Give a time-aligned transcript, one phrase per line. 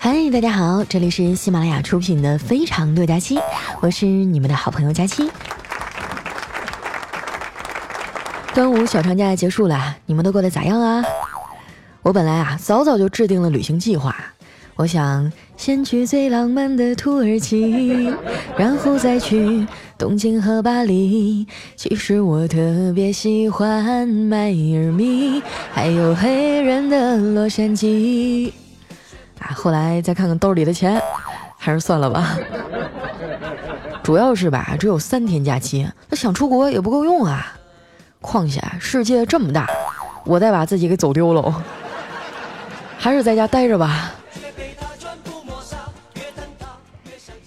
[0.00, 3.34] 嗨，大家好，这里是喜马拉雅出品的《非常六加七》，
[3.80, 5.28] 我是你们的好朋友佳期。
[8.54, 11.04] 端午小长假结束了，你们都过得咋样啊？
[12.02, 14.14] 我本来啊，早早就制定了旅行计划，
[14.76, 18.14] 我想先去最浪漫的土耳其，
[18.56, 19.66] 然后再去
[19.98, 21.44] 东京和巴黎。
[21.74, 25.42] 其实我特别喜欢迈阿密，
[25.72, 28.52] 还有黑人的洛杉矶。
[29.40, 31.00] 啊，后来再看看兜里的钱，
[31.56, 32.36] 还是算了吧。
[34.02, 37.54] 主要是吧，只有三天假期，那想出国也不够用啊。
[38.20, 39.68] 况且世界这么大，
[40.24, 41.62] 我再把自己给走丢了，
[42.98, 44.12] 还是在家待着吧。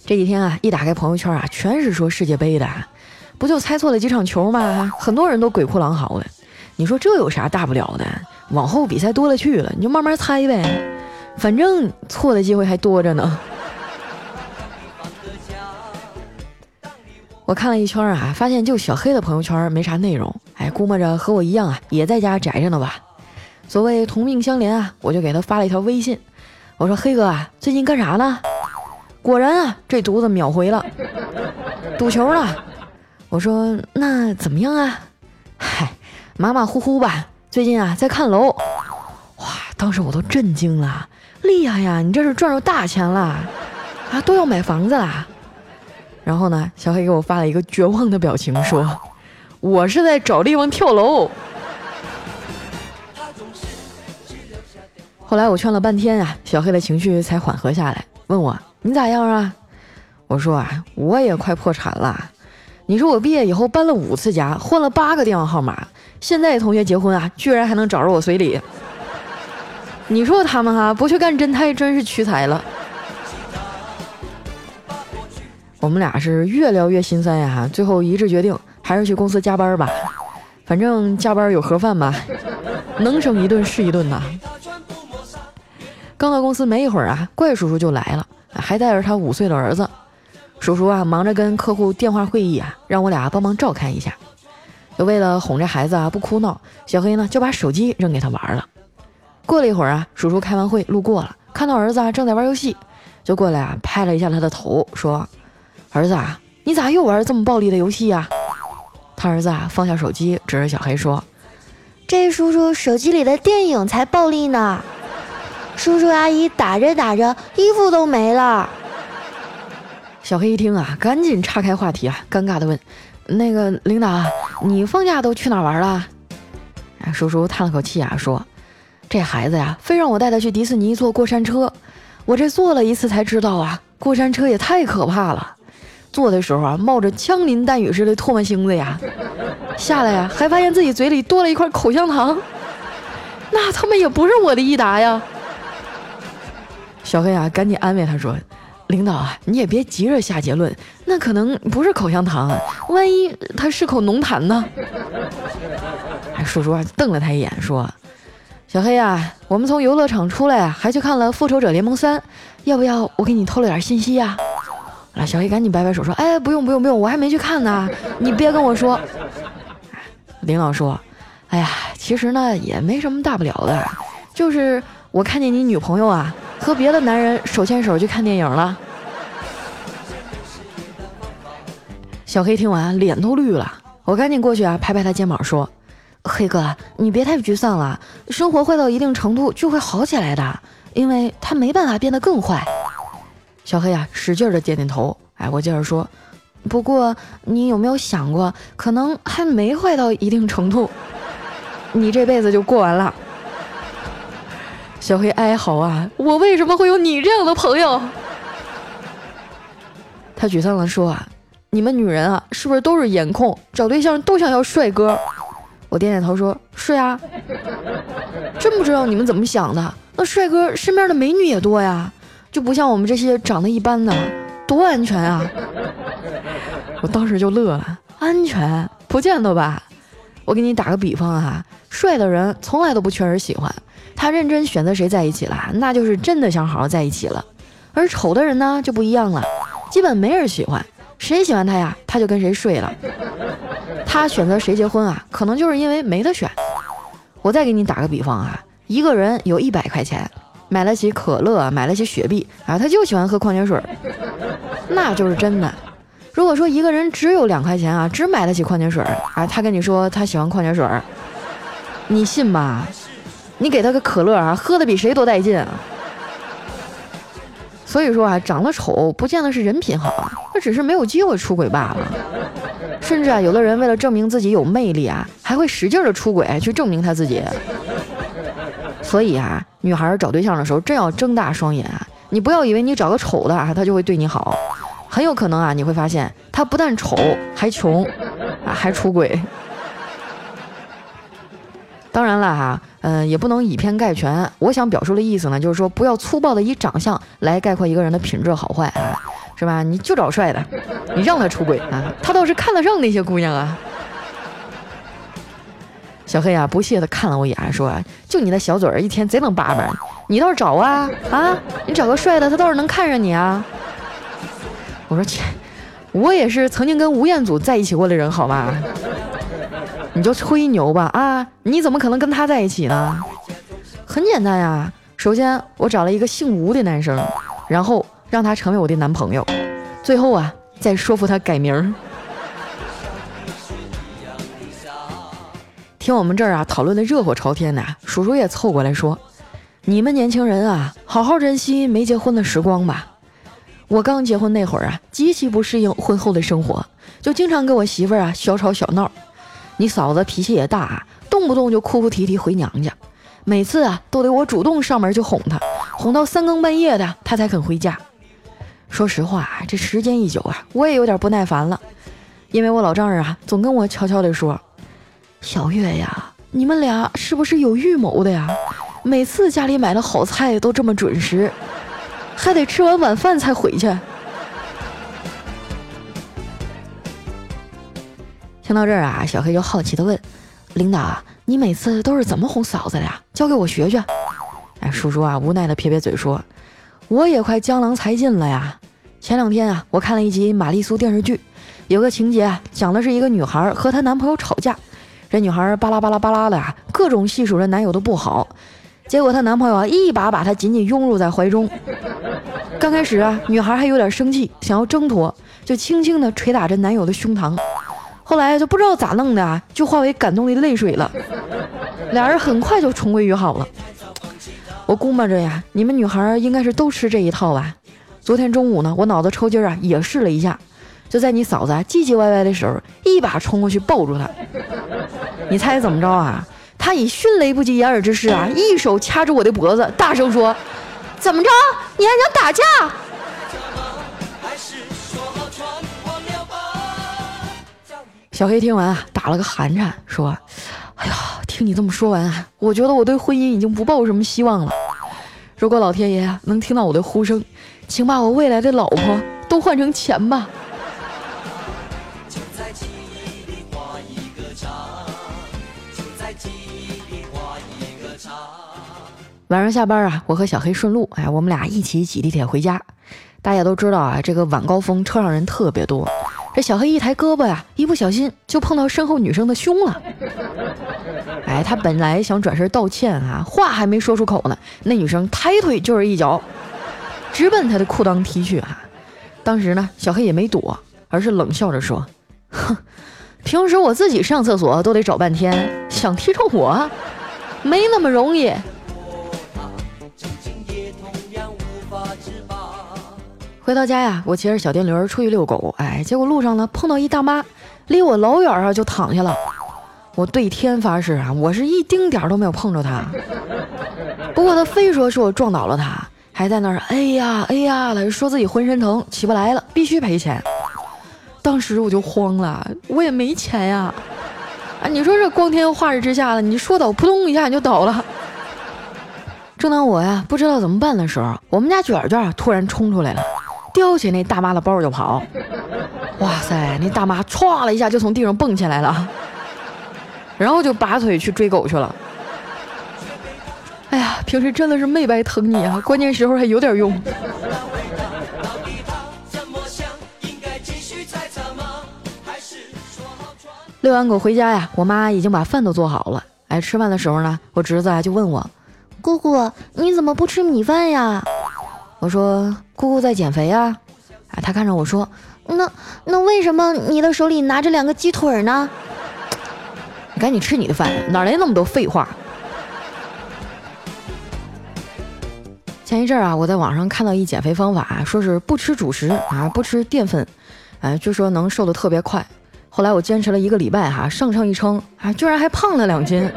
[0.05, 2.67] 这几天啊，一打开朋友圈啊，全是说世界杯的，
[3.37, 4.91] 不就猜错了几场球吗？
[4.97, 6.25] 很多人都鬼哭狼嚎的。
[6.75, 8.05] 你说这有啥大不了的？
[8.49, 10.90] 往后比赛多了去了，你就慢慢猜呗。
[11.41, 13.39] 反正错的机会还多着呢。
[17.45, 20.31] 我看了一圈啊，发现就小黑的朋友圈没啥内容。
[20.57, 22.97] 哎，估摸着和我一样啊，也在家宅着呢吧。
[23.67, 26.19] 所谓同命相连啊，我就给他发了一条微信，
[26.77, 28.37] 我说：“黑哥啊，最近干啥呢？”
[29.23, 30.85] 果然啊，这犊子秒回了，
[31.97, 32.55] 赌球呢。
[33.29, 34.99] 我说：“那怎么样啊？”
[35.57, 35.91] 嗨，
[36.37, 37.25] 马马虎虎吧。
[37.49, 38.49] 最近啊，在看楼。
[39.37, 41.07] 哇，当时我都震惊了。
[41.43, 42.01] 厉害呀！
[42.01, 43.19] 你这是赚着大钱了
[44.11, 44.21] 啊！
[44.25, 45.27] 都要买房子啦。
[46.23, 48.99] 然后呢，小黑给我发了一个绝望的表情，说
[49.59, 51.29] ：“我是在找地方跳楼。”
[55.25, 59.53] 后来我劝了半天啊，小黑的情绪才缓和下来，问我：“你咋样啊？”
[60.27, 62.29] 我说：“啊，我也快破产了。
[62.85, 65.87] 你说我毕业以后搬了五次家，换了八个电话号码，
[66.19, 68.59] 现在同学结婚啊，居然还能找着我随礼。”
[70.11, 72.61] 你说他们哈不去干侦探，真是屈才了。
[75.79, 79.89] 我们俩是越聊越心酸呀，最后一致决定还是去公司加班吧。
[80.65, 82.13] 反正加班有盒饭吧，
[82.99, 84.21] 能省一顿是一顿呐。
[86.17, 89.89] 刚到公司没一会儿啊，怪叔叔就来了，还带着他五岁的儿子。
[90.59, 94.13] 叔叔啊，忙着跟客户电话会议啊，让我俩帮忙照看一下。
[94.97, 98.65] 就为了哄这孩子啊不哭闹，小黑呢就把手机扔给他玩了。
[99.45, 102.75] 过了一会儿啊，叔叔开完会路过了，看到儿子啊正在玩游戏，
[103.23, 105.27] 就过来啊拍了一下他的头，说
[105.91, 108.27] ：“儿子啊，你咋又玩这么暴力的游戏呀？”
[109.17, 111.23] 他儿子啊放下手机，指着小黑说
[112.07, 114.81] ：“这叔叔手机里的电影才暴力呢！
[115.75, 118.69] 叔叔阿姨打着打着衣服都没了。”
[120.23, 122.79] 小黑一听啊，赶紧岔开话题啊，尴尬的问
[123.27, 124.23] ：“那个领导，
[124.63, 126.07] 你放假都去哪玩了？”
[127.13, 128.41] 叔叔叹了口气啊，说。
[129.11, 131.69] 这孩子呀，非让我带他去迪士尼坐过山车，
[132.23, 135.55] 我这坐了一次才知道啊，过山车也太可怕了。
[136.13, 138.97] 坐的时候啊，冒着枪林弹雨似的唾沫星子呀，
[139.75, 142.37] 下来呀，还发现自己嘴里多了一块口香糖，
[143.51, 145.21] 那他妈也不是我的益达呀。
[147.03, 148.33] 小黑啊，赶紧安慰他说
[148.87, 150.73] ：“领导啊，你也别急着下结论，
[151.03, 152.49] 那可能不是口香糖，
[152.87, 154.63] 万一他是口浓痰呢？”
[156.33, 157.85] 哎，叔叔啊，瞪了他一眼说。
[158.71, 162.17] 小黑呀，我们从游乐场出来啊，还去看了《复仇者联盟三》，
[162.63, 164.37] 要不要我给你透露点信息呀？
[165.13, 168.97] 啊，小黑赶紧摆摆手说：“哎，不用不用不用，我还没去看呢，你别跟我说。”
[170.47, 170.97] 领导说
[171.51, 171.67] ：“哎呀，
[171.97, 173.85] 其实呢也没什么大不了的，
[174.33, 178.77] 就是我看见你女朋友啊和别的男人手牵手去看电影了。”
[182.25, 183.69] 小黑听完脸都绿了，
[184.05, 185.69] 我赶紧过去啊拍拍他肩膀说。
[186.23, 187.99] 黑哥，你别太沮丧了，
[188.29, 190.59] 生活坏到一定程度就会好起来的，
[190.93, 192.63] 因为他没办法变得更坏。
[193.65, 195.15] 小黑啊，使劲的点点头。
[195.35, 196.07] 哎，我接着说，
[196.69, 200.89] 不过你有没有想过，可能还没坏到一定程度，
[201.91, 203.11] 你这辈子就过完了。
[204.99, 207.99] 小黑哀嚎啊，我为什么会有你这样的朋友？
[210.35, 211.27] 他沮丧的说啊，
[211.71, 213.57] 你们女人啊，是不是都是颜控？
[213.73, 215.17] 找对象都想要帅哥？
[215.91, 217.19] 我点点头说：“是呀，
[218.57, 219.93] 真不知道你们怎么想的。
[220.15, 222.09] 那帅哥身边的美女也多呀，
[222.49, 224.15] 就不像我们这些长得一般的，
[224.65, 225.45] 多安全啊！”
[227.03, 229.83] 我当时就乐了，安全不见得吧？
[230.45, 233.69] 我给你打个比方啊，帅的人从来都不缺人喜欢，
[234.15, 237.43] 他认真选择谁在一起了，那就是真的想好好在一起了。
[237.93, 239.43] 而丑的人呢就不一样了，
[239.91, 240.85] 基本没人喜欢，
[241.17, 242.93] 谁喜欢他呀，他就跟谁睡了。
[244.11, 245.25] 他选择谁结婚啊？
[245.31, 246.51] 可能就是因为没得选。
[247.41, 250.29] 我再给你打个比方啊，一个人有一百块钱，
[250.67, 253.81] 买得起可乐，买得起雪碧啊，他就喜欢喝矿泉水，
[254.89, 255.73] 那就是真的。
[256.33, 259.01] 如果说一个人只有两块钱啊，只买得起矿泉水
[259.33, 260.85] 啊，他跟你说他喜欢矿泉水，
[262.07, 262.85] 你信吗？
[263.59, 265.65] 你给他个可乐啊，喝的比谁都带劲！
[267.91, 271.97] 所以说啊，长得丑不见得是人品好啊，他只是没有机会出轨罢了。
[273.01, 277.43] 甚至啊，有的人为了证明自己有魅力啊，还会使劲的出轨去证明他自己。
[279.01, 282.07] 所以啊，女孩找对象的时候真要睁大双眼啊！
[282.29, 284.55] 你不要以为你找个丑的啊，他就会对你好，
[285.09, 287.17] 很有可能啊，你会发现他不但丑，
[287.53, 288.05] 还穷，
[288.65, 289.37] 啊，还出轨。
[292.09, 294.49] 当然了哈，嗯，也不能以偏概全。
[294.59, 299.19] 我想表述的意思呢，就是说不要粗暴的以长相来概括一个人的品质好坏啊，
[299.55, 299.83] 是吧？
[299.83, 300.63] 你就找帅的，
[301.15, 303.77] 你让他出轨啊，他倒是看得上那些姑娘啊。
[306.25, 307.93] 小黑啊，不屑的看了我一眼，说
[308.25, 309.93] ：“就你那小嘴儿，一天贼能叭叭，
[310.27, 311.57] 你倒是找啊啊！
[311.85, 313.61] 你找个帅的，他倒是能看上你啊。”
[315.09, 315.41] 我说：“切，
[316.13, 318.73] 我也是曾经跟吴彦祖在一起过的人，好吧？”
[320.13, 321.47] 你就吹牛吧啊！
[321.63, 323.17] 你怎么可能跟他在一起呢？
[324.05, 327.17] 很简单呀，首先我找了一个姓吴的男生，
[327.69, 329.45] 然后让他成为我的男朋友，
[330.03, 331.95] 最后啊再说服他改名。
[335.97, 339.17] 听我们这儿啊讨论的热火朝天的，叔叔也凑过来说
[339.85, 343.07] ：“你们年轻人啊，好好珍惜没结婚的时光吧。
[343.87, 346.85] 我刚结婚那会儿啊，极其不适应婚后的生活，
[347.21, 349.09] 就经常跟我媳妇儿啊小吵小闹。”
[349.81, 352.93] 你嫂子脾气也大，动不动就哭哭啼啼回娘家，
[353.45, 355.59] 每次啊都得我主动上门去哄她，
[355.93, 357.97] 哄到三更半夜的她才肯回家。
[358.89, 361.81] 说实话，这时间一久啊，我也有点不耐烦了，
[362.51, 364.61] 因为我老丈人啊总跟我悄悄地说
[365.41, 368.47] ：“小月呀，你们俩是不是有预谋的呀？
[369.01, 371.51] 每次家里买的好菜都这么准时，
[372.35, 373.91] 还得吃完晚饭才回去。”
[378.71, 380.17] 听到这儿啊，小黑就好奇的问
[380.75, 383.21] ：“领导，你每次都是怎么哄嫂子的呀？
[383.33, 384.01] 教给我学学。”
[384.79, 386.41] 哎，叔叔啊，无奈的撇撇嘴说
[387.09, 388.79] ：“我也快江郎才尽了呀。
[389.19, 391.37] 前两天啊，我看了一集玛丽苏电视剧，
[391.89, 394.73] 有个情节讲的是一个女孩和她男朋友吵架，
[395.29, 398.47] 这女孩巴拉巴拉巴拉的啊，各种细数着男友的不好，
[399.05, 401.69] 结果她男朋友啊一把把她紧紧拥入在怀中。
[402.79, 405.35] 刚开始啊，女孩还有点生气，想要挣脱，
[405.65, 407.53] 就轻轻的捶打着男友的胸膛。”
[408.31, 411.11] 后来就不知道咋弄的，就化为感动的泪水了。
[412.13, 413.67] 俩人很快就重归于好了。
[414.85, 417.75] 我估摸着呀，你们女孩应该是都吃这一套吧。
[418.21, 420.57] 昨天中午呢，我脑子抽筋啊，也试了一下，
[421.09, 424.29] 就在你嫂子唧唧歪歪的时候，一把冲过去抱住她。
[425.49, 426.47] 你猜怎么着啊？
[426.77, 430.55] 她以迅雷不及掩耳之势啊，一手掐住我的脖子，大声说
[431.19, 431.49] ：“怎么着？
[431.97, 432.63] 你还想打架？”
[438.41, 440.35] 小黑听完啊，打了个寒颤，说
[440.97, 441.13] ：“哎呀，
[441.45, 444.71] 听你这么说完啊，我觉得我对婚姻已经不抱什么希望了。
[445.55, 447.45] 如果老天爷能听到我的呼声，
[447.87, 450.49] 请把我未来的老婆都换成钱吧。”
[459.49, 462.81] 晚上下班啊，我和小黑顺路，哎，我们俩一起挤地铁回家。
[463.43, 466.09] 大家都知道啊，这个晚高峰车上人特别多。
[466.53, 470.01] 这小黑一抬胳膊呀，一不小心就碰到身后女生的胸了。
[471.45, 476.41] 哎，他本来想转身道歉啊，话还没说出口呢，那女生抬腿就是一脚，
[477.31, 478.83] 直奔他的裤裆踢去啊。
[479.43, 480.77] 当时呢，小黑也没躲，
[481.07, 482.05] 而是冷笑着说
[482.51, 482.75] ：“哼，
[483.43, 486.89] 平时我自己上厕所都得找半天，想踢中我，
[487.63, 488.51] 没那么容易。”
[493.63, 497.43] 回到家呀，我骑着小电驴出去遛狗，哎，结果路上呢碰到一大妈，
[497.87, 499.35] 离我老远啊就躺下了。
[500.15, 503.05] 我对天发誓啊，我是一丁点儿都没有碰着她。
[504.33, 510.41] 不过她非说是我撞倒了她，还在那儿哎呀哎呀的说自己浑身疼起不来了，必须赔钱。
[511.43, 513.93] 当时我就慌了，我也没钱呀。
[514.83, 518.03] 啊，你说这光天化日之下的，你说倒扑通一下你就倒了。
[519.57, 523.21] 正当我呀不知道怎么办的时候，我们家卷卷突然冲出来了。
[523.73, 525.21] 叼起那大妈的包就跑，
[526.19, 526.77] 哇塞！
[526.81, 529.07] 那大妈歘了一下就从地上蹦起来了，
[530.37, 531.93] 然后就拔腿去追狗去了。
[533.89, 537.01] 哎呀，平时真的是没白疼你啊，关键时候还有点用。
[543.81, 546.23] 遛完狗回家呀，我妈已经把饭都做好了。
[546.49, 548.47] 哎，吃饭的时候呢，我侄子啊就问我
[549.01, 551.23] ：“姑姑，你怎么不吃米饭呀？
[552.01, 553.77] 我说姑姑在减肥啊。
[554.31, 555.07] 啊，他看着我说，
[555.45, 555.69] 那
[556.05, 558.67] 那为什么你的手里拿着两个鸡腿呢？
[560.15, 562.07] 你赶紧吃你的饭，哪来那么多废话？
[565.83, 570.25] 前一阵啊，我在网上看到一减肥方法，说是不吃主食啊，不吃淀粉，
[570.79, 572.25] 哎，就说能瘦的特别快。
[572.69, 576.31] 后来我坚持了一个礼拜哈，上称一称啊，居然还胖了两斤。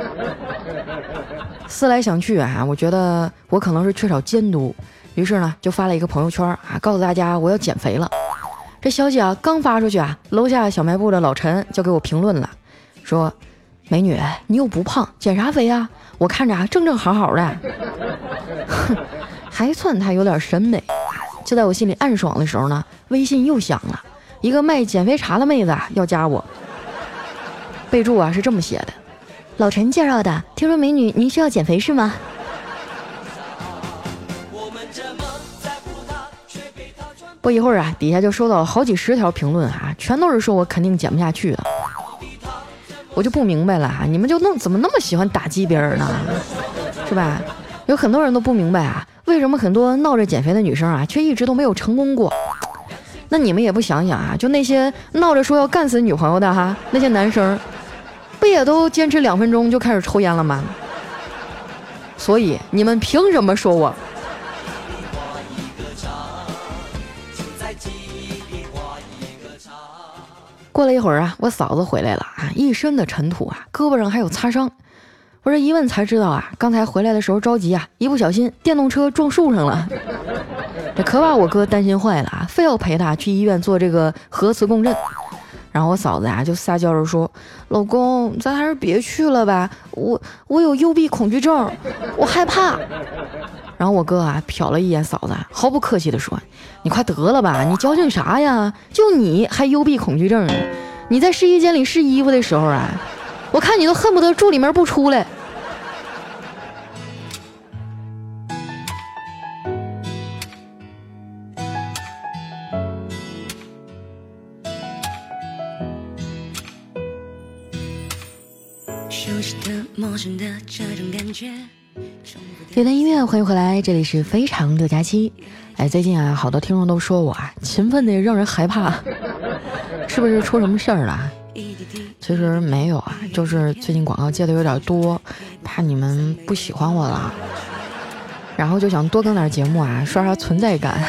[1.68, 4.74] 思来想去啊，我觉得我可能是缺少监督，
[5.14, 8.10] 于是呢就发了一个朋友圈啊，告诉大家我要减肥了。
[8.80, 12.50] 这消息啊刚发出去啊，楼下小卖部的老陈就给我评论了，
[13.02, 13.32] 说
[13.88, 15.88] ：“美女，你又不胖，减啥肥啊？
[16.18, 17.56] 我看着啊正正好好的。”
[18.68, 18.96] 哼。
[19.56, 20.82] 还算他有点审美，
[21.44, 24.02] 就在我心里暗爽的时候呢，微信又响了，
[24.40, 26.44] 一个卖减肥茶的妹子要加我，
[27.88, 28.88] 备注啊是这么写的：
[29.58, 32.12] 老陈介绍的，听说美女您需要减肥是吗？
[37.44, 41.58] 不一会儿啊，底下就收到了好几十条评论啊，全都是说我肯定减不下去的，
[43.12, 46.08] 我就不明白了啊，你们就弄怎么那么喜欢打击别人呢？
[47.06, 47.38] 是吧？
[47.84, 49.06] 有很多人都不明白啊。
[49.26, 52.32] 为什么很多闹着减肥的女生啊，却一直都没有成功过？
[53.28, 57.60] 那你们也不想想啊，就那些闹着说要干死女朋友的哈，那些男生，
[58.40, 60.64] 不也都坚持两分钟就开始抽烟了吗？
[62.16, 63.94] 所以你们凭什么说我？
[70.74, 74.68] 过了一会儿啊，我嫂子回来了啊，一身的尘土啊，胳膊上还有擦伤。
[75.44, 79.88] 我这一问才知道啊，刚才回来的时候着急啊，一不小心电动车撞树上了，
[80.96, 84.92] 这可把我哥担心坏了啊，非要陪他去医院做这个核磁共振。
[85.70, 87.30] 然后我嫂子呀就撒娇着说
[87.70, 91.70] ：“老公，咱还是别去了吧，我我有幽闭恐惧症，
[92.16, 92.76] 我害怕。”
[93.76, 96.40] 然后我哥啊瞟了一眼嫂子，毫不客气地说
[96.82, 98.72] ：“你快得了吧，你矫情啥呀？
[98.92, 100.54] 就你还幽闭恐惧症呢？
[101.08, 102.88] 你在试衣间里试衣服的时候啊。”
[103.52, 105.24] 我看你都恨不得住里面不出来。
[119.08, 121.52] 熟悉的、陌生的这种感觉
[122.74, 125.32] 有段音乐，欢迎回来，这里是非常六加七。
[125.76, 128.92] 哎，最近啊，好多听众都说我啊，勤奋的让人害怕，
[130.08, 131.30] 是不是出什么事儿了？
[132.20, 135.20] 其实没有啊，就是最近广告接的有点多，
[135.62, 137.32] 怕你们不喜欢我了，
[138.56, 141.00] 然后就想多更点节目啊，刷刷存在感，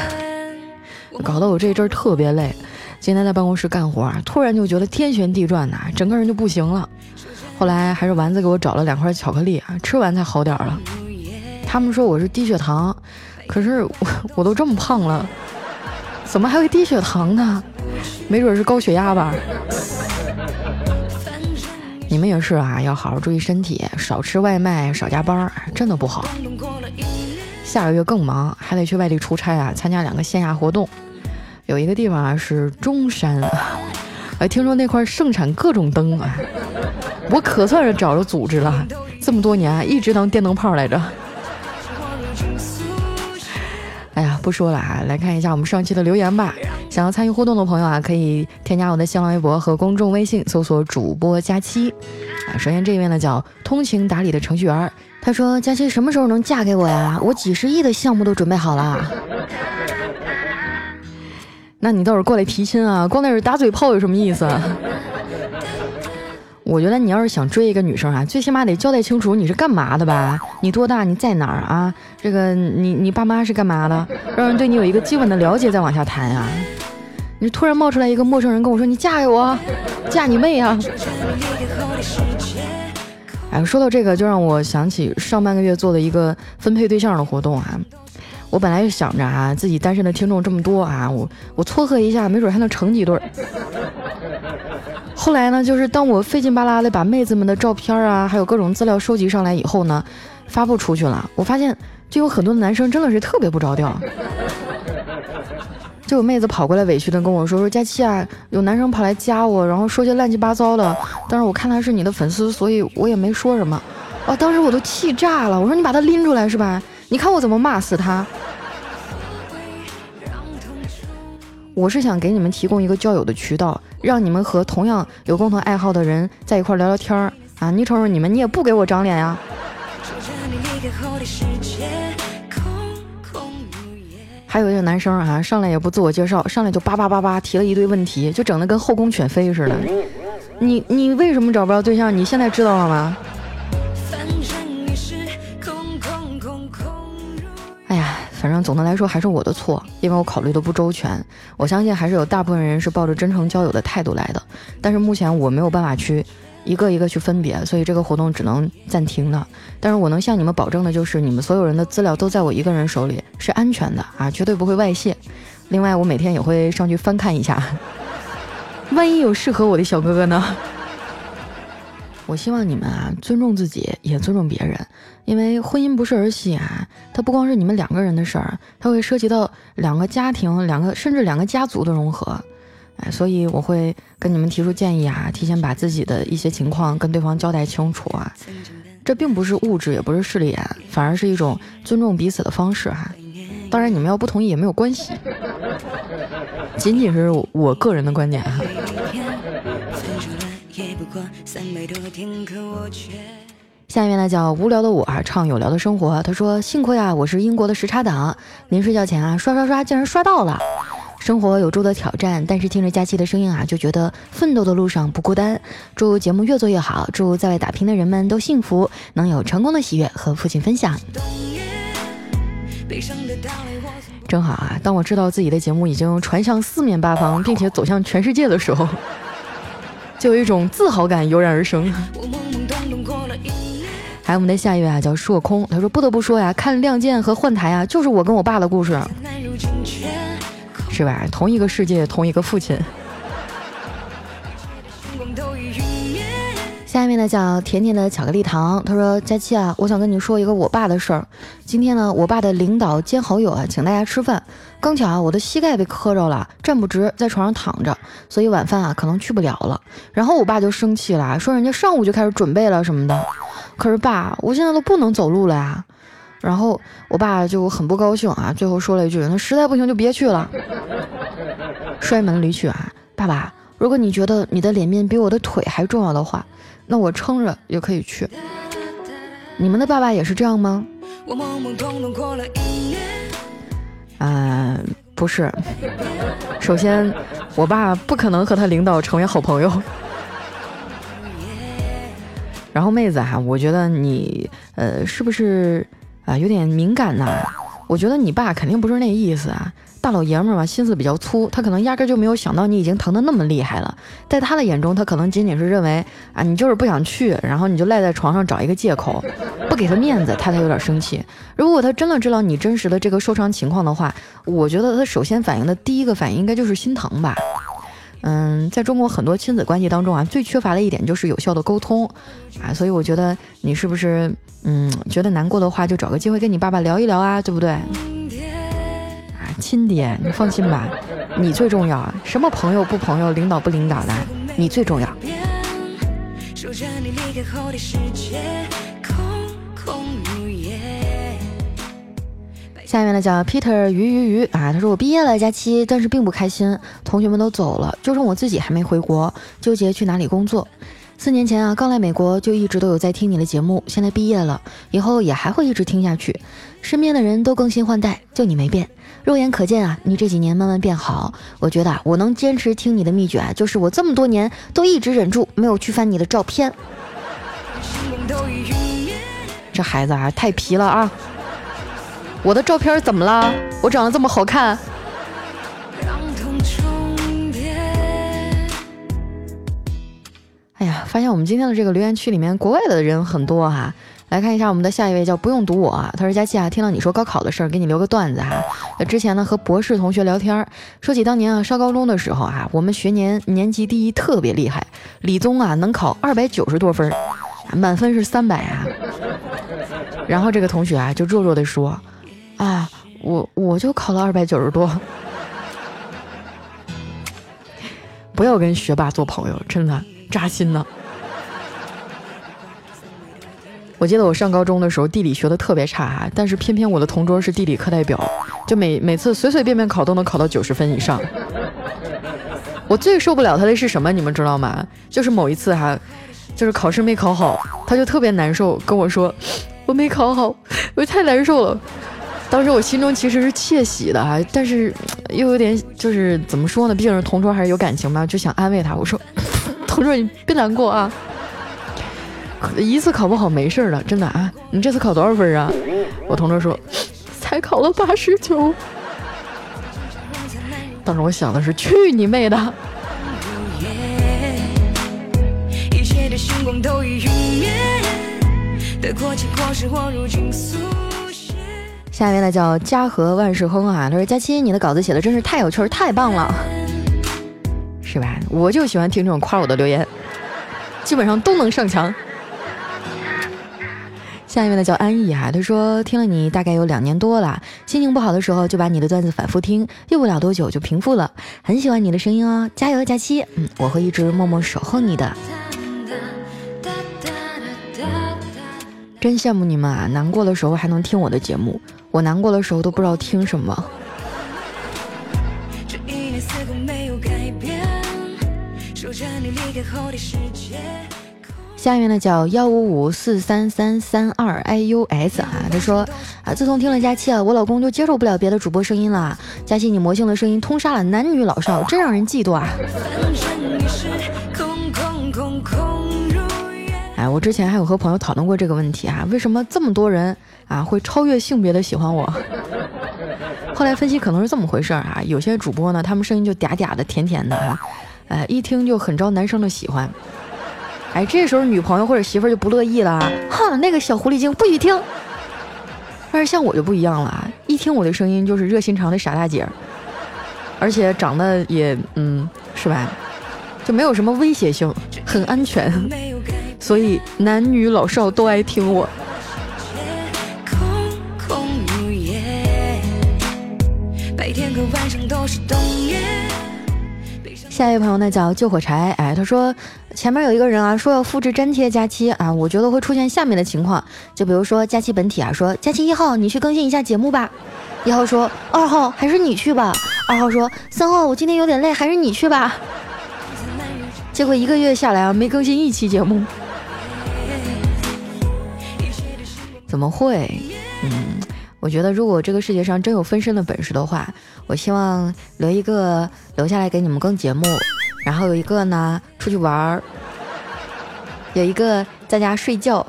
[1.24, 2.54] 搞得我这一阵特别累。
[3.00, 6.88] 今天在办公室干活，突然就觉得天旋地转呐，整个人就不行了。
[7.57, 10.79] 后来还是丸子给我找了两块巧克力啊，吃完才好点了。
[11.65, 12.95] 他们说我是低血糖，
[13.47, 13.95] 可是我
[14.35, 15.27] 我都这么胖了，
[16.24, 17.63] 怎么还会低血糖呢？
[18.27, 19.33] 没准是高血压吧。
[22.07, 26.25] 你们也是啊，要好好注意身体，少吃外卖，少加班，真的不好。
[27.63, 30.88] 下个月更忙，还得去外地出差啊，参加两个线下活动。
[31.65, 33.41] 有一个地方啊是中山，
[34.39, 36.36] 哎，听说那块盛产各种灯啊，
[37.32, 38.86] 我可算是找着组织了，
[39.22, 41.01] 这么多年一直当电灯泡来着。
[44.13, 46.54] 哎呀，不说了啊，来看一下我们上期的留言吧。
[46.89, 51.89] 想要参与互动的朋友啊，可以添加我的新浪微博和公众微信，搜索主播佳期。
[52.48, 57.20] 啊，首先这一位呢叫通情达理的程序员，他说：“佳期什么时候能嫁给我呀？
[57.22, 59.12] 我几十亿的项目都准备好了。”
[61.86, 64.50] 那你倒是过来提亲啊，光那是打嘴炮有什么意思？
[66.65, 70.39] 我觉得你要是想追一个女生啊，最起码得交代清楚你是干嘛的吧？
[70.62, 71.04] 你多大？
[71.04, 71.94] 你在哪儿啊？
[72.20, 74.08] 这个你你爸妈是干嘛的？
[74.36, 76.48] 让人对你有一个基本的了解再往下谈啊！
[77.38, 79.56] 你突然冒出来一个陌生人跟我说你嫁给我，
[80.10, 80.75] 嫁你妹啊！
[83.51, 87.80] 哎，说到这个就让我想起上半个月做的一个分配对象的活动啊。
[88.50, 93.22] 我本来就想着啊，自己单身的听众这么多啊，我我撮合一下，没准还能成几对儿。
[95.16, 100.04] 后来呢，就是当我费劲巴拉的把妹子们的照片啊，还有各种资料收集上来以后呢，
[100.48, 101.30] 发布出去了。
[101.36, 101.75] 我发现，
[102.10, 103.98] 就有很多男生真的是特别不着调。
[106.06, 110.96] 就有妹子跑过来委屈的跟我说：“说佳期啊，有男生跑来加我，然后说些乱七八糟的。
[111.28, 113.82] 但是我看他是你的粉丝，所以我也没说什么。
[114.28, 115.60] 啊，当时我都气炸了。
[115.60, 116.80] 我说你把他拎出来是吧？
[117.09, 118.25] 你看我怎么骂死他。”
[121.75, 127.69] 我是想给你们提供一个交友的渠道，让你们和同样有共同爱好的人在一块聊聊天儿啊！
[127.69, 129.38] 你瞅瞅你们，你也不给我长脸呀！
[134.47, 139.75] 还有一个男生啊，上来也不自我介绍，上来就叭叭叭叭提了一堆问题，就整的跟后宫犬妃似的。
[140.59, 142.15] 你你为什么找不着对象？
[142.15, 143.17] 你现在知道了吗？
[148.46, 151.20] 反正总的来说还是我的错，因为我考虑的不周全。
[151.58, 154.44] 我相信还是有大部分人是抱着真诚交友的态度来的，
[154.80, 156.24] 但是目前我没有办法去。
[156.64, 159.48] 一个一个去分别，所以这个活动只能暂停的。
[159.80, 165.18] 但是我能向你们保证的就是，你们所有人的资料都在我一个人手里，是安全的啊，绝对不会外泄。
[165.70, 167.62] 另外，我每天也会上去翻看一下，
[168.94, 170.56] 万一有适合我的小哥哥呢？
[172.27, 174.75] 我希望你们啊，尊重自己，也尊重别人，
[175.25, 182.44] 因为婚姻不是儿戏啊，它不光是你们两个人的事儿，它会涉及到两个家庭、两个甚至两个家族的融合。
[182.98, 188.34] 哎，所以我会跟你们提出建议啊，提前把自己的一些情况跟对方交代清楚啊。
[189.03, 193.12] 这并不是物质，也不是势利眼，反而是一种尊重彼此的方式哈。
[193.70, 195.13] 当然，你们要不同意也没有关系，
[196.77, 198.63] 仅仅是我个人的观点哈。
[203.88, 206.21] 下面呢叫无聊的我啊，唱有聊的生活。
[206.21, 208.35] 他说：幸亏啊，我是英国的时差党，
[208.69, 210.59] 临睡觉前啊刷刷刷，竟然刷到了。
[211.17, 215.59] 生活有诸多挑战，但是听着佳期的声音啊，就觉得奋斗的路上不孤单。
[215.95, 221.00] 祝节目越做越好，祝在外打拼的人们都幸福，能有成功的喜悦和父亲分享。
[224.27, 228.88] 正好啊，当我知道自己的节目已经传向四面八方，并且走向全世界的时候，
[230.19, 231.91] 就有一种自豪感油然而生。
[234.24, 239.00] 还有我们的下一位啊，叫硕空，他说不得不说呀，看《亮剑》和《换台》啊，就是我跟我爸的故事。
[240.89, 241.25] 是吧？
[241.31, 242.75] 同一个世界，同一个父亲。
[246.96, 251.28] 下面呢叫甜甜的巧克力糖，他说：佳期啊，我想跟你说一个我爸的事儿。
[251.66, 254.42] 今天呢，我爸的领导兼好友啊，请大家吃饭。
[254.80, 257.98] 刚巧啊，我的膝盖被磕着了，站不直，在床上躺着，
[258.29, 259.81] 所以晚饭啊可能去不了了。
[260.14, 263.25] 然后我爸就生气了，说人家上午就开始准备了什么的。
[263.75, 265.84] 可是爸，我现在都不能走路了呀。
[266.40, 266.79] 然后
[267.10, 270.50] 我爸就很不高兴啊，最后说了一句：“那实在不行就别去了。”
[272.00, 272.90] 摔门离去啊！
[273.18, 276.46] 爸爸，如果你觉得你的脸面比我的腿还重要的话，
[276.88, 278.27] 那我撑着也可以去。
[279.57, 280.85] 你们的爸爸也是这样吗？
[284.20, 284.85] 嗯，
[285.16, 285.51] 不是。
[286.59, 287.14] 首先，
[287.55, 289.72] 我爸不可能和他领导成为好朋友。
[292.72, 295.85] 然后妹子哈，我觉得你呃，是不是？
[296.25, 297.44] 啊，有点敏感呐。
[297.88, 299.72] 我觉得你爸肯定不是那意思啊，
[300.05, 303.98] 大老爷们儿嘛，心思比较粗，他可能压根就没有想到你已经疼得那么厉害了。
[304.29, 309.25] 在他的眼中，他可能仅仅是认为啊，你就是不想去，然后你就赖在床上找一个借口，
[309.68, 311.25] 不给他面子，他才有点生气。
[311.55, 314.13] 如果他真的知道你真实的这个受伤情况的话，
[314.46, 317.35] 我觉得他首先反应的第一个反应应该就是心疼吧。
[318.22, 322.07] 嗯，在中国很多亲子关系当中啊，最缺乏的一点就是有效的沟通
[322.61, 327.75] 啊，所以我觉得你是不是嗯觉得难过的话，就找个机会跟你爸爸聊一聊啊，对不对？
[329.59, 330.87] 亲爹，你放心吧，
[331.37, 334.13] 你最重要啊，什么朋友不朋友，领导不领导的，
[334.55, 335.07] 你最重要。
[342.85, 350.65] 下面呢叫 Peter 鱼鱼鱼啊，他说我毕业了，假期，但是并不开心，同学们都走了，就剩我自己还没回国，纠结去哪里工作。
[351.18, 356.40] 四年前啊，刚来美国就一直都有在听你的节目，现在毕业了，以后也还会一直听下去。
[356.82, 358.88] 身边的人都更新换代，就你没变，
[359.24, 361.34] 肉眼可见啊，你这几年慢慢变好。
[361.60, 366.72] 我觉得啊我能坚持听你的秘诀啊，就是我这么多年都一直忍住没有去翻你的照片。
[369.74, 371.12] 这孩子啊，太皮了啊！
[372.44, 373.51] 我的照片怎么了？
[373.82, 374.78] 我长得这么好看？
[380.77, 383.94] 哎呀，发现我们今天的这个留言区里面，国外的人很多哈。
[384.29, 386.03] 来看一下我们的下一位，叫不用读我。
[386.18, 388.61] 他说：“佳琪啊，听到你说高考的事儿，给你留个段子哈。
[389.07, 390.68] 之前呢和博士同学聊天，
[391.00, 394.85] 说起当年啊上高中的时候啊，我们学年年级第一特别厉害，
[395.22, 397.14] 理综啊能考二百九十多分，
[397.74, 398.83] 满分是三百啊。
[400.27, 401.98] 然后这个同学啊就弱弱的说。”
[402.57, 402.90] 啊，
[403.22, 404.90] 我我就考了二百九十多，
[408.33, 410.85] 不要跟学霸做朋友，真的扎心呢。
[413.98, 418.20] 我记得我上高中的时候，地理学的特别差哈，但是偏偏我的同桌是地理课代表，
[418.68, 421.20] 就每每次随随便便考都能考到九十分以上。
[422.88, 424.85] 我最受不了他的是什么，你们知道吗？
[425.09, 425.98] 就是某一次哈，
[426.55, 429.33] 就是考试没考好，他就特别难受，跟我说。
[429.88, 430.55] 我没考好，
[430.96, 431.79] 我太难受了。
[432.50, 434.92] 当时我心中其实是窃喜的啊，但是
[435.29, 436.96] 又有点就是怎么说呢？
[436.96, 438.96] 毕竟是同桌，还是有感情嘛，就想安慰他。
[438.96, 439.20] 我说
[439.96, 441.10] ：“同桌，你别难过啊，
[442.77, 444.51] 一次考不好没事的，真的啊。
[444.70, 445.72] 你这次考多少分啊？”
[446.27, 446.77] 我同桌说
[447.40, 448.74] ：“才考了八十九。”
[451.05, 452.58] 当时我想的是：“去你妹的！”
[462.12, 466.53] 下面呢叫家和万事亨啊，他说佳期你的稿子写的真是太有趣儿，太棒了，
[468.16, 468.40] 是吧？
[468.50, 470.08] 我就喜欢听这种夸我的留言，
[471.04, 472.16] 基本上都能上墙。
[474.48, 481.30] 下一位呢叫安逸哈，他说听了你大概有两年多了，心情不好的时候就把你的段子反复听，用不了多久就平复了，
[481.62, 485.36] 很喜欢你的声音哦，加油佳期，嗯，我会一直默默守候你的。
[489.20, 490.08] 真羡慕你们啊！
[490.08, 493.84] 难过的时候还能听我的节目，我难过的时候都不知道听什么。
[495.86, 497.84] 这一年似乎没有改变
[501.77, 506.07] 下面呢叫幺五五四三三三二 ius 啊，他说
[506.44, 509.37] 啊，自从听了佳期啊，我老公就接受不了别的主播声音了。
[509.65, 512.68] 佳期你魔性的声音通杀了男女老少，真让人嫉妒啊！
[517.18, 520.35] 哎，我之前还有和朋友讨论过这个问题啊，为什么这么多人
[520.68, 522.25] 啊会超越性别的喜欢我？
[523.75, 527.79] 后来分析可能是这么回事儿啊，有些主播呢，他们声音就嗲嗲的、甜甜的啊，
[528.27, 530.09] 哎，一听就很招男生的喜欢。
[531.14, 535.00] 哎，这时候女朋友或者媳妇儿就不乐意了，哼，那个小狐狸精不许听。
[536.31, 539.66] 但是像我就不一样了，一听我的声音就是热心肠的傻大姐，
[540.79, 543.09] 而且长得也嗯，是吧？
[543.85, 544.94] 就没有什么威胁性，
[545.25, 545.94] 很安全。
[546.79, 549.07] 所以男女老少都爱听我。
[554.38, 556.20] 白天和晚上都是冬夜
[557.75, 559.75] 下一位朋友呢叫救火柴，哎，他说
[560.14, 564.01] 前面有一个人啊说要复制粘贴佳期啊，我觉得会出现下面的情况，
[564.33, 567.51] 就比如说佳期本体啊说佳期一号你去更新一下节目吧，
[568.05, 569.92] 一号说二号还是你去吧，
[570.29, 572.74] 二号说三号我今天有点累还是你去吧，
[574.31, 576.42] 结果一个月下来啊没更新一期节目。
[579.85, 580.50] 怎么会？
[581.85, 584.27] 我觉得如果这个世界上真有分身的本事的话，
[584.65, 587.61] 我希望留一个留下来给你们更节目，
[588.25, 590.03] 然后有一个呢出去玩儿，
[591.53, 593.05] 有一个在家睡觉，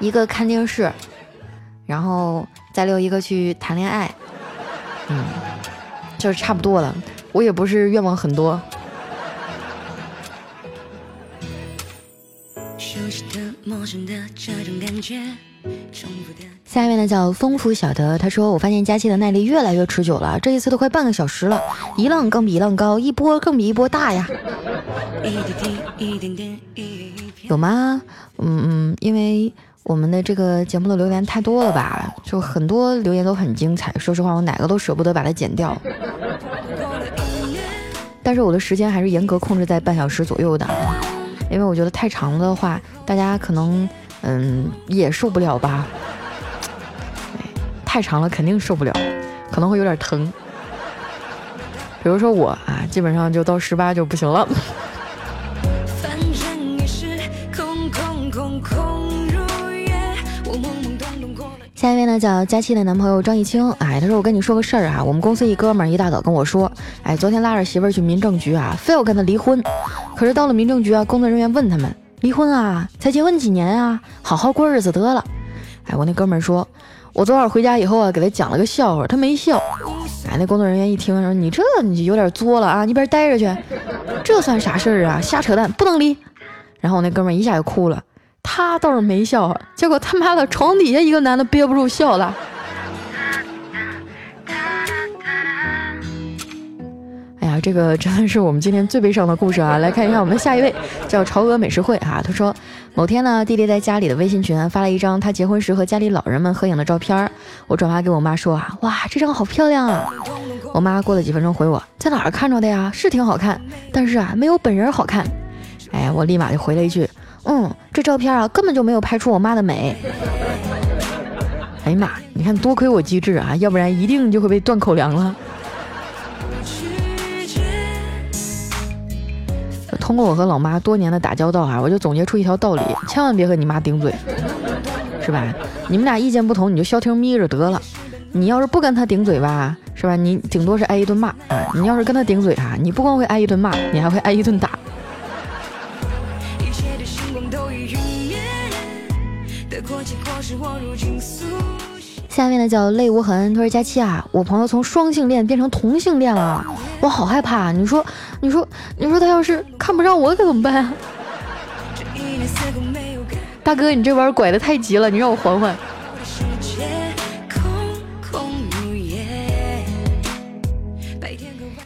[0.00, 0.92] 一个看电视，
[1.86, 4.12] 然后再留一个去谈恋爱。
[5.06, 5.24] 嗯，
[6.18, 6.92] 就是差不多了。
[7.30, 8.60] 我也不是愿望很多。
[16.64, 21.58] 下一位呢叫丰富小德，他说：“我发现佳期的耐力越来越持久了，这一次都快半个小时了，
[21.96, 24.28] 一浪更比一浪高，一波更比一波大呀。”
[27.48, 28.02] 有吗？
[28.38, 29.50] 嗯嗯，因为
[29.84, 33.90] 我们的这个节目的留言太多了吧，就很多留言都很精彩。
[33.98, 35.74] 说实话，我哪个都舍不得把它剪掉。
[38.22, 40.68] 但是我的时间还是严格控制在半小时左右的。
[41.48, 43.88] 因为我觉得太长的话，大家可能
[44.26, 45.86] 嗯也受不了吧。
[47.84, 48.92] 太长了肯定受不了，
[49.50, 50.30] 可能会有点疼。
[52.02, 54.46] 比如说我啊，基本上就到十八就不行了。
[61.74, 66.70] 下一位呢叫佳期的男朋友张艺清，哎，他说我跟你说个事儿啊，我们公司一哥们儿一大早跟我说，
[67.02, 69.62] 哎，昨天拉着媳妇儿去民政局啊，非要跟他离婚。
[70.16, 75.24] 可是到了民政局啊，工作人员问他们离婚啊，才结婚几年啊，好好过日子得了。
[75.84, 76.66] 哎，我那哥们儿说，
[77.12, 79.58] 我昨晚回家以后啊，给他讲了个笑话，他没笑。
[80.28, 83.62] 哎，那工作人员一听说你这你有点作了啊，你边待着去，
[84.24, 86.16] 这算啥事儿啊，瞎扯淡，不能离。
[86.80, 88.02] 然后我那哥们儿一下就哭了。
[88.42, 92.34] 他倒是没笑，结果他妈的床底下一个男的憋不住笑了。
[97.66, 99.78] 这个真的是我们今天最悲伤的故事啊！
[99.82, 100.72] 来看一下我们下一位，
[101.08, 102.22] 叫朝娥美食会啊。
[102.24, 102.54] 他说，
[102.94, 107.28] 某天呢，弟弟在家里的微信群发了一张他结婚时和家里老人们合影的照片，
[107.66, 110.14] 我转发给我妈说啊，哇，这张好漂亮啊！
[110.72, 112.88] 我妈过了几分钟回我，在哪儿看着的呀？
[112.94, 113.60] 是挺好看，
[113.92, 115.26] 但是啊，没有本人好看。
[115.90, 117.10] 哎，我立马就回了一句。
[117.46, 119.96] 嗯，这照片啊，根本就没有拍出我妈的美。
[121.84, 125.34] 哎呀妈，你看多亏我机智啊，要不然一定就会被断口粮了。
[130.06, 134.14] 通过我和老妈多年的打交道啊，我就总结出一条道理：千万别和你妈顶嘴。
[135.20, 135.52] 是吧？
[135.88, 137.82] 你们俩意见不同，你就消停眯着得了。
[138.30, 140.14] 你要是不跟她顶嘴吧，是吧？
[140.14, 141.66] 你顶多是挨一顿骂啊。
[141.74, 144.78] 你要是跟她顶嘴啊，你不光会挨一顿骂，你还会挨一顿打。
[152.28, 156.64] 下面的叫泪无痕，他说佳期啊，我朋友从双性恋变成同性恋了，
[157.00, 157.72] 我好害怕。
[157.72, 158.04] 你说，
[158.46, 160.94] 你说，你说他要是看不上我可怎么办啊？
[163.64, 165.74] 大哥，你这弯拐的太急了，你让我缓缓。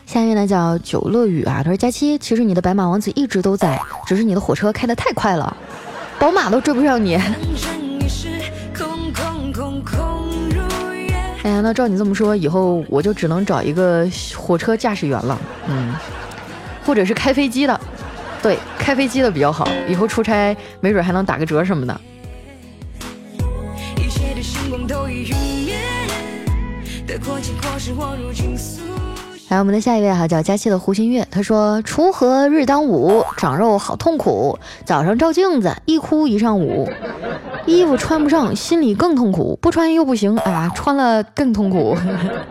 [0.04, 5.56] 下面呢叫九乐雨啊，他说佳期，其实你的白马王子一直都在，只是你的火车开的太快了，
[6.18, 7.14] 宝马都追不上你。
[11.42, 15.94] 哎呀，那照你这么说，以后我就只能找一个火车驾驶员了，嗯，
[16.90, 17.80] 或者是开飞机的。
[18.42, 22.00] 对，开飞机的比较好，以后出差没准还能打个折什么的。
[29.50, 34.56] 来，我们的下一位哈叫佳期的胡新月，他说：锄禾日当午，长肉好痛苦。
[34.84, 36.88] 早上照镜子，一哭一上午，
[37.66, 39.58] 衣服穿不上，心里更痛苦。
[39.60, 41.96] 不穿又不行，啊，穿了更痛苦。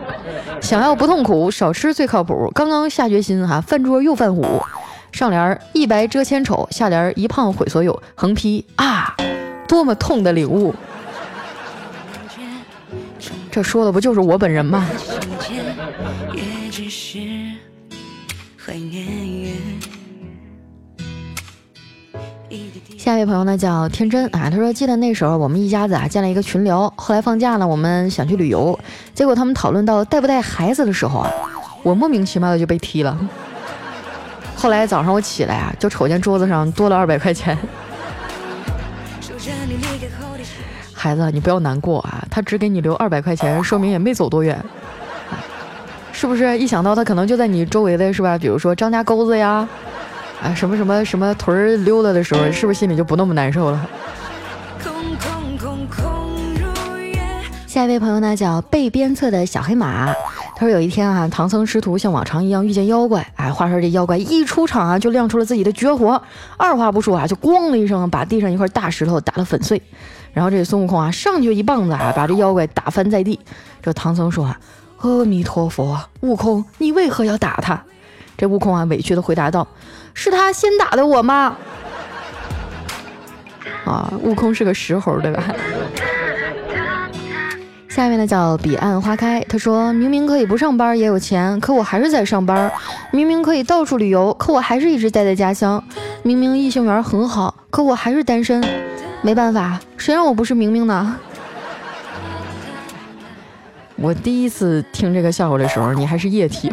[0.60, 2.52] 想要不痛苦，少吃最靠谱。
[2.54, 4.62] 刚刚下决心哈，饭桌又犯虎。
[5.10, 8.02] 上联一白遮千丑，下联一胖毁所有。
[8.14, 9.16] 横批啊，
[9.66, 10.74] 多么痛的领悟！
[13.50, 14.86] 这说的不就是我本人吗？
[22.96, 28.78] 下一位朋友呢叫天真啊，他说记得那时候我们一家子啊建了一个群聊，后来放假呢，我们想去旅游，
[29.14, 31.30] 结果他们讨论到带不带孩子的时候啊，
[31.82, 33.18] 我莫名其妙的就被踢了。
[34.54, 37.56] 后来早上我起来啊，就瞅见桌子上多了二百块钱。
[41.00, 44.62] 孩子，你不要难过啊，他只给你留二百块钱，说明也没走多远，
[46.12, 46.58] 是不是？
[46.58, 48.36] 一想到他可能就在你周围的是吧？
[48.36, 49.66] 比如说张家沟子呀，
[50.42, 53.88] 啊什么什么什么屯儿溜达的时候，是不是心里就不那么难受了？
[57.66, 60.12] 下一位朋友呢，叫被鞭策的小黑马。
[60.54, 66.20] 他说有一天啊，唐僧师徒像往常一样遇见妖怪，哎，话说这妖怪一出场啊，就亮出了自己的绝活，
[66.58, 69.80] 二话不说啊，就咣的一声把地上一块大石头打得粉碎，
[70.32, 73.38] 然后这孙悟空啊上去一棒子啊，把这妖怪打翻在地。
[73.82, 74.58] 这唐僧说啊，
[74.98, 77.82] 阿弥陀佛，悟空，你为何要打他？
[78.36, 79.66] 这悟空啊委屈的回答道，
[80.14, 81.56] 是他先打的我吗？
[83.84, 85.42] 啊，悟空是个石猴，对吧？
[87.88, 92.70] 下面呢叫彼岸花开，他说明明可以不上班也有钱，可我还是在上班；
[93.10, 95.82] 明明可以到处旅游，可我还是一直待在家乡；
[96.22, 98.62] 明明异性缘很好，可我还是单身。
[99.22, 101.16] 没办法，谁让我不是明明呢？
[103.96, 106.72] 我第一次听这个笑话的时候，你还是液体。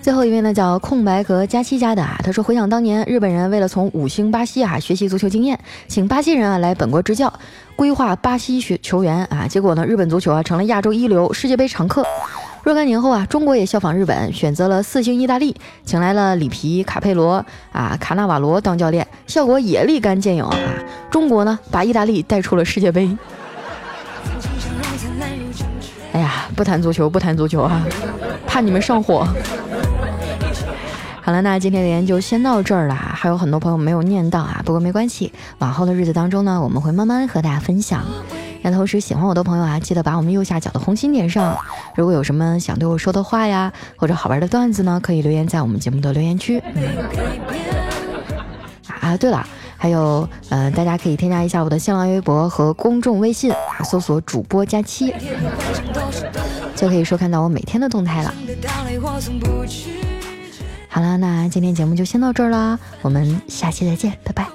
[0.00, 2.18] 最后一位呢，叫空白格加七家的啊。
[2.24, 5.58] 他说，回想当年日本人为了从五星巴西啊学习足球经验，
[5.88, 7.30] 请巴西人啊来本国执教，
[7.74, 12.02] 规划巴西学球员啊，结果呢，日本足球啊成了亚洲一流，世界杯常客。
[12.66, 20.56] 若干年后啊，中国也效仿日本，选择了四星意大利，请来了里皮、卡佩罗啊、卡纳瓦罗当教练，效果也立竿见影啊。
[21.08, 23.16] 中国呢，把意大利带出了世界杯。
[26.12, 27.80] 哎呀，不谈足球，不谈足球啊，
[28.48, 29.24] 怕你们上火。
[31.22, 38.02] 好了，那今天的言就先到这儿了，还有很多朋友没有念到啊，不过没关系，往后的日子当中呢，我们会慢慢和大家分享。
[38.66, 41.56] 那同时喜欢我的朋友啊，记得把我们右下角的红心点上。
[41.94, 46.60] 如果有什么想对我说的话呀，或者好玩的段子呢，可以留言在我们节目的留言区。
[49.00, 55.14] 啊，对了，还有，呃，大家可以添加一下我的新浪微博和公众微信啊，搜索主播佳期，
[56.74, 58.34] 就可以收看到我每天的动态了。
[60.88, 64.48] 好了，那今天节目就先到这儿啦，我们下期再见，拜拜。